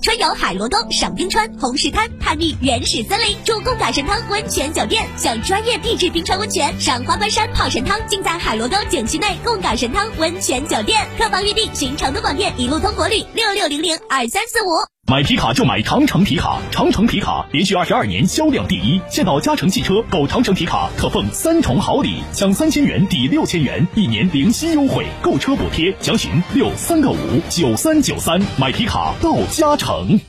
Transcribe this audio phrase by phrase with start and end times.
[0.00, 11.04] 春游海螺沟、赏冰川、红石滩，探秘原始森林，住贡嘎神汤温泉酒店，享专业地质冰川温泉，赏花冠山泡神汤，尽在海螺沟景区内贡嘎神汤温泉酒店。
[11.18, 14.97] 客房预定，寻成都广电一路通国旅六六零零二三四五。
[15.10, 19.00] 买皮卡就买长城皮卡，长城皮卡连续二十二年销量第一。
[19.08, 25.96] 现到嘉诚汽车购长城皮卡，可奉三重好礼，享三千元抵六千元，一年零息优惠，购车补贴。
[26.02, 27.16] 详询六三个五
[27.48, 28.38] 九三九三。
[28.58, 30.20] 买皮卡到嘉诚。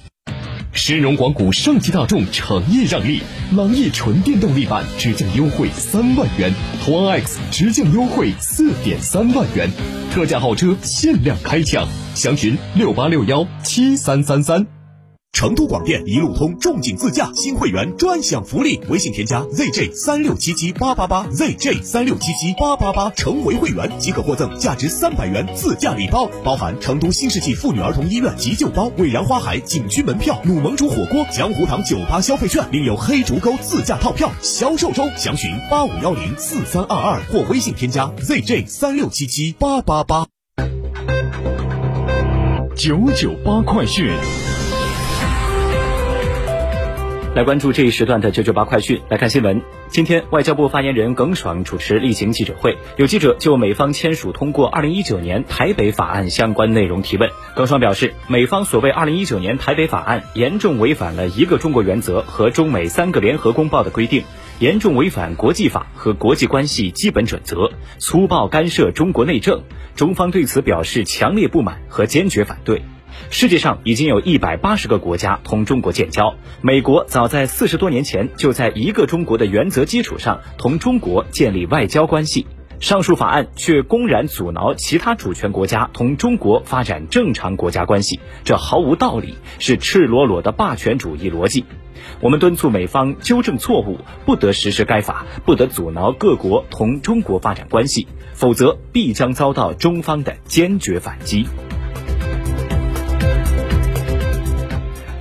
[0.82, 3.20] 深荣广谷上汽大众诚意让利，
[3.56, 9.70] 朗逸纯电动力版直降优惠三万元，途昂 X 直降优惠四点三万元，
[10.14, 11.86] 特价豪车限量开抢，
[12.16, 14.79] 详询六八六幺七三三三。
[15.32, 34.30] 成都广电一路通仲景自驾新会员专享福利，微信添加 zj 三六七七八八八 zj 三六七七八八八成为会员即可获赠价值三百元自驾礼包，包含成都新世纪妇女儿童医院急救包、蔚然花海景区门票、努盟主火锅、江湖堂酒吧消费券，另有黑竹沟自驾套票。
[34.42, 40.28] 销售中，详询八五幺零四三二二或微信添加 zj 三六七七八八八。
[42.76, 44.10] 九九八快讯。
[47.36, 49.62] 来关注这一时段的九九八快讯，来看新闻。
[49.88, 57.30] 今天，外交部发言人耿爽主持例行记者会，有记者就美方签署通过二零一九年台北法案相关内容提问。
[57.56, 64.24] 耿爽表示，美方所谓二零一九年台北法案严重违反了一个中国原则和中美三个联合公报的规定，
[64.58, 69.62] 严重违反国际法和国际关系基本准则，粗暴干涉中国内政。
[69.96, 72.82] 中方对此表示强烈不满和坚决反对。
[73.30, 82.48] 世界上已经有一百八十个国家同中国建交，美国早在四十多年前就在一个中国的原则基础上同中国建立外交关系。
[82.80, 91.66] 上述法案却公然阻挠其他主权国家同中国发展正常国家关系，这毫无道理，是赤裸裸的霸权主义逻辑。
[92.22, 101.46] 我们敦促美方纠正错误，不得实施该法，不得阻挠各国同中国发展关系，否则必将遭到中方的坚决反击。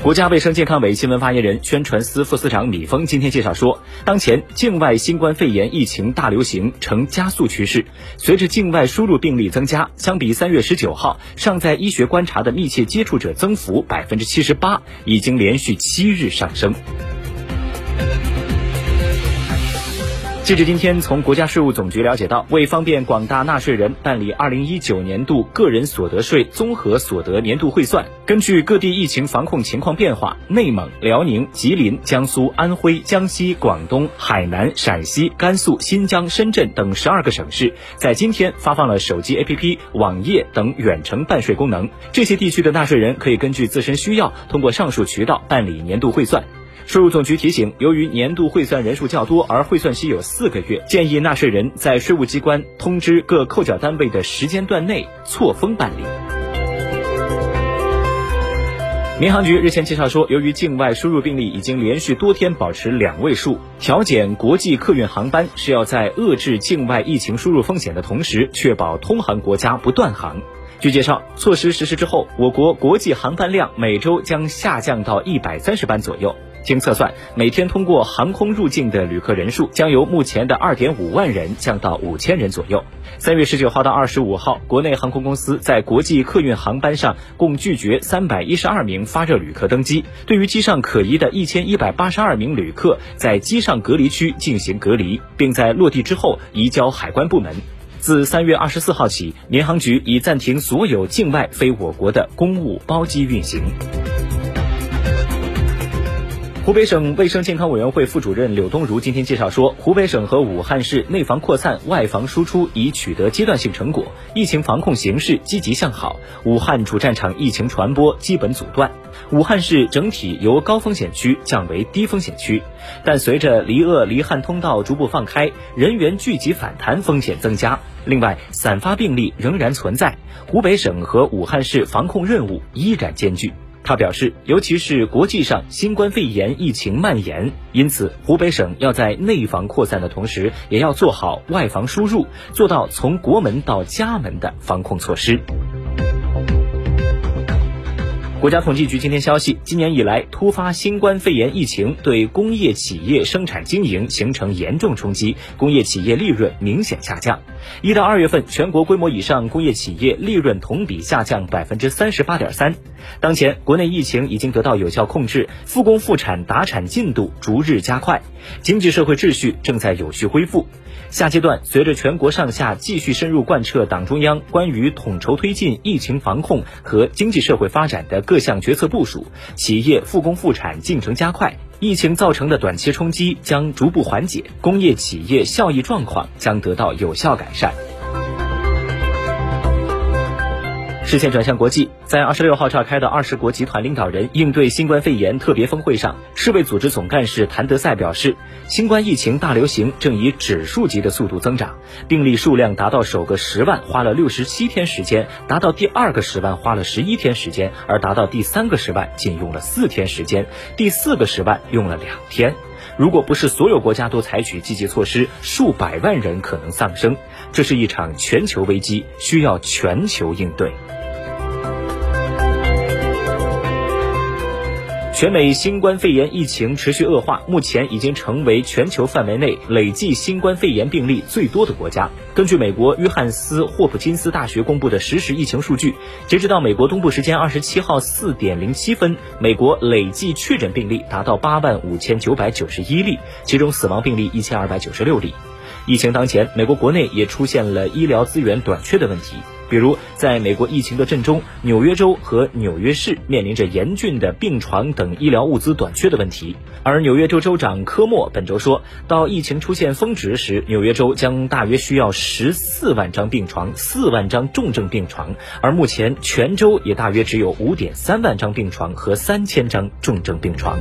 [0.08, 7.84] 国家卫生健康委新闻发言人、宣传司副司长米峰今天介绍说，当前境外新冠肺炎疫情大流行呈加速趋势，
[8.16, 16.72] 随着境外输入病例增加，相比三月十九号尚在医学观察的密切接触者增幅百分之七十八，已经连续七日上升。
[20.48, 41.90] 截至今天，从国家税务总局了解到，为方便广大纳税人办理二零一九年度个人所得税综合所得年度汇算，根据各地疫情防控情况变化，内蒙、辽宁、吉林、江苏、安徽、江西、广东、海南、陕西、甘肃、新疆、深圳等十二个省市，在今天发放了手机 APP、网页等远程办税功能。
[42.10, 46.42] 这些地区的纳税人可以根据自身需要，通过上述渠道办理年度汇算。
[46.88, 56.04] 税务总局提醒，由于年度汇算人数较多，而汇算期有四个月，建议纳税人在税务机关通知各扣缴单位的时间段内错峰办理。
[59.20, 70.40] 民航局日前介绍说，由于境外输入病例已经连续多天保持两位数，调减国际客运航班是要在遏制境外疫情输入风险的同时，确保通航国家不断航。
[70.80, 76.34] 据介绍，措施实施之后，我国国际航班量每周将下降到一百三十班左右。
[76.68, 82.84] 经测算，每天通过航空入境的旅客人数将由目前的二点五万人降到五千人左右。
[83.16, 97.56] 三月十九号到二十五号，国内航空公司在国际客运航班上共拒绝三百一十二名发热旅客登机，对于机上可疑的一千一百八十二名旅客，在机上隔离区进行隔离，并在落地之后移交海关部门。
[97.98, 103.62] 自三月二十四号起，民航局已暂停所有境外飞我国的公务包机运行。
[106.68, 118.92] 湖北省卫生健康委员会副主任柳东如今天介绍说，湖北省和武汉市内防扩散、外防输出已取得阶段性成果，疫情防控形势积极向好，武汉主战场疫情传播基本阻断，
[119.32, 122.62] 武汉市整体由高风险区降为低风险区。
[123.02, 127.80] 但随着离鄂离汉通道逐步放开，人员聚集反弹风险增加。
[128.04, 133.54] 另外，散发病例仍然存在，湖北省和武汉市防控任务依然艰巨。
[133.88, 145.40] 他表示，尤其是国际上新冠肺炎疫情蔓延，因此湖北省要在内防扩散的同时，也要做好外防输入，做到从国门到家门的防控措施。
[148.42, 157.40] 国家统计局今天消息，今年以来，突发新冠肺炎疫情对工业企业生产经营形成严重冲击，工业企业利润明显下降。
[157.80, 162.76] 一到二月份，全国规模以上工业企业利润同比下降百分之三十八点三。
[163.20, 168.22] 当前，国内疫情已经得到有效控制，复工复产达产进度逐日加快，
[168.62, 170.66] 经济社会秩序正在有序恢复。
[171.10, 187.72] 下阶段，随着全国上下继续深入贯彻党中央关于统筹推进疫情防控和经济社会发展的各项决策部署，企业复工复产进程加快，疫情造成的短期冲击将逐步缓解，工业企业效益状况将得到有效改善。
[191.08, 198.36] 视线转向国际，在二十六号召开的二十国集团领导人应对新冠肺炎特别峰会上，世卫组织总干事谭德赛表示，
[198.68, 201.78] 新冠疫情大流行正以指数级的速度增长，
[202.08, 210.44] 病例数量达到首个十万花了六十七天时间，达到第二个十万花了十一天时间，而达到第三个十万仅用了四天时间，
[210.76, 212.54] 第四个十万用了两天。
[212.98, 217.16] 如果不是所有国家都采取积极措施，数百万人可能丧生。
[217.50, 220.70] 这是一场全球危机，需要全球应对。
[225.18, 232.08] 全美新冠肺炎疫情持续恶化，目前已经成为全球范围内累计新冠肺炎病例最多的国家。
[232.36, 235.92] 根据美国约翰斯霍普金斯大学公布的实时疫情数据，
[236.28, 245.34] 截止到美国东部时间二十七号四点零七分，美国累计确诊病例达到八万五千九百九十一例，其中死亡病例一千二百九十六例。
[245.86, 249.34] 疫情当前，美国国内也出现了医疗资源短缺的问题。
[249.68, 256.56] 比如，在美国疫情的震中，纽约州和纽约市面临着严峻的病床等医疗物资短缺的问题。
[256.82, 270.78] 而纽约州州长科莫本周说到，疫情出现峰值时，纽约州将大约需要十四万张病床、四万张重症病床，而目前全州也大约只有五点三万张病床和三千张重症病床。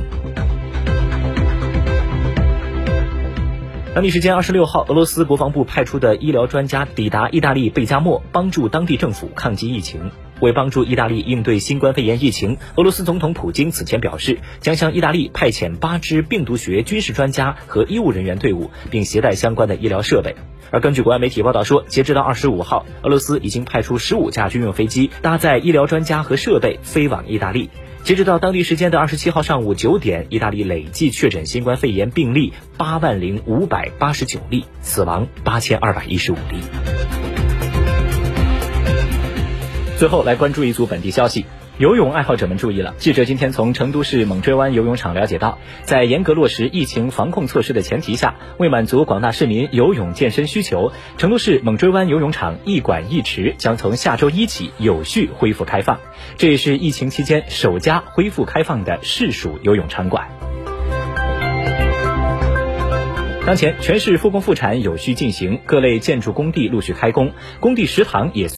[3.94, 10.10] 当地时间二十六号，俄罗斯国防部派出的医疗专家抵达意大利贝加莫，帮助当地政府抗击疫情。
[10.40, 20.36] 为帮助意大利应对新冠肺炎疫情，俄罗斯总统普京此前表示，将向意大利派遣八支病毒学军事专家和医务人员队伍，并携带相关的医疗设备。
[20.70, 27.70] 而根据国外媒体报道说，截止到二十五号，俄罗斯已经派出十五架军用飞机，搭载医疗专家和设备飞往意大利。
[28.08, 36.62] 截止到当地时间的二十七号上午九点，意大利累计确诊新冠肺炎病例八万零五百八十九例，死亡八千二百一十五例。
[39.98, 41.44] 最后来关注一组本地消息。
[41.78, 42.92] 游泳爱好者们注意了！
[42.98, 56.00] 记者今天从成都市猛追湾游泳场了解到，在严格落实疫情防控措施的前提下，为满足广大市民游泳健身需求，成都市猛追湾游泳场一馆一池将从下周一起有序恢复开放。
[56.36, 60.28] 这也是疫情期间首家恢复开放的市属游泳场馆。
[63.46, 68.46] 当前，全市复工复产有序进行，各类建筑工地陆续开工，工地食堂也。